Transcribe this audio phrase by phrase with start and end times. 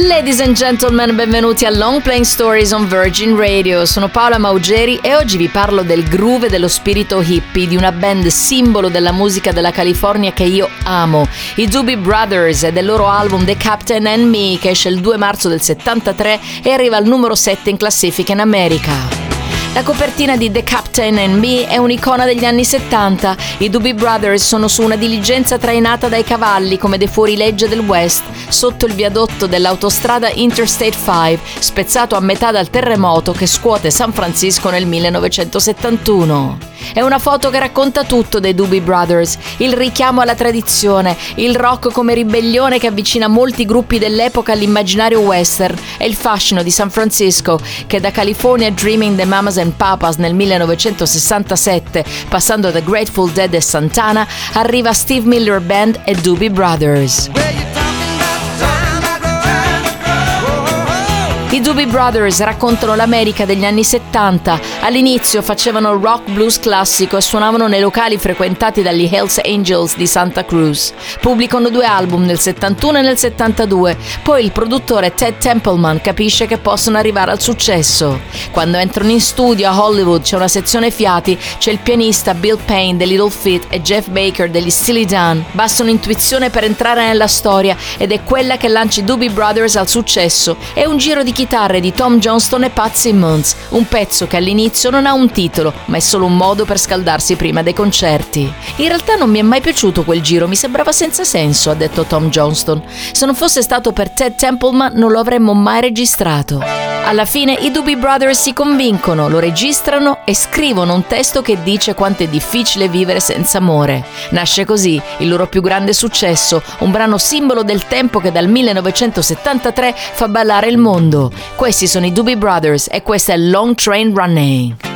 [0.00, 3.84] Ladies and gentlemen, benvenuti a Long Playing Stories on Virgin Radio.
[3.84, 8.28] Sono Paola Maugeri e oggi vi parlo del groove dello spirito hippie di una band
[8.28, 11.26] simbolo della musica della California che io amo,
[11.56, 15.16] i Doobie Brothers e del loro album The Captain and Me che esce il 2
[15.16, 19.27] marzo del 73 e arriva al numero 7 in classifica in America.
[19.78, 23.36] La copertina di The Captain and Me è un'icona degli anni 70.
[23.58, 28.24] I Doobie Brothers sono su una diligenza trainata dai cavalli come dei fuorilegge del West,
[28.48, 34.68] sotto il viadotto dell'autostrada Interstate 5, spezzato a metà dal terremoto che scuote San Francisco
[34.68, 36.77] nel 1971.
[36.92, 41.92] È una foto che racconta tutto dei Doobie Brothers, il richiamo alla tradizione, il rock
[41.92, 47.58] come ribellione che avvicina molti gruppi dell'epoca all'immaginario western e il fascino di San Francisco
[47.86, 53.60] che da California Dreaming the Mamas and Papas nel 1967, passando da Grateful Dead e
[53.60, 57.30] Santana, arriva Steve Miller Band e Doobie Brothers.
[61.50, 64.60] I Doobie Brothers raccontano l'America degli anni 70.
[64.80, 70.44] All'inizio facevano rock blues classico e suonavano nei locali frequentati dagli Hells Angels di Santa
[70.44, 70.94] Cruz.
[71.20, 73.96] Pubblicano due album nel 71 e nel 72.
[74.22, 78.20] Poi il produttore Ted Templeman capisce che possono arrivare al successo.
[78.52, 82.96] Quando entrano in studio a Hollywood c'è una sezione fiati, c'è il pianista Bill Payne
[82.96, 85.44] dei Little Feat e Jeff Baker degli Steely Dan.
[85.50, 89.88] Basta un'intuizione per entrare nella storia ed è quella che lancia i Doobie Brothers al
[89.88, 90.56] successo.
[90.72, 94.66] È un giro di chitarre di Tom Johnston e Pat Simmons, un pezzo che all'inizio
[94.90, 98.52] non ha un titolo, ma è solo un modo per scaldarsi prima dei concerti.
[98.76, 102.04] In realtà non mi è mai piaciuto quel giro, mi sembrava senza senso, ha detto
[102.04, 102.82] Tom Johnston.
[103.12, 106.87] Se non fosse stato per Ted Templeman non lo avremmo mai registrato.
[107.04, 111.94] Alla fine i Doobie Brothers si convincono, lo registrano e scrivono un testo che dice
[111.94, 114.04] quanto è difficile vivere senza amore.
[114.30, 119.94] Nasce così il loro più grande successo, un brano simbolo del tempo che dal 1973
[119.94, 121.32] fa ballare il mondo.
[121.56, 124.87] Questi sono i Doobie Brothers e questa è Long Train Running.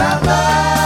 [0.00, 0.79] Guanabara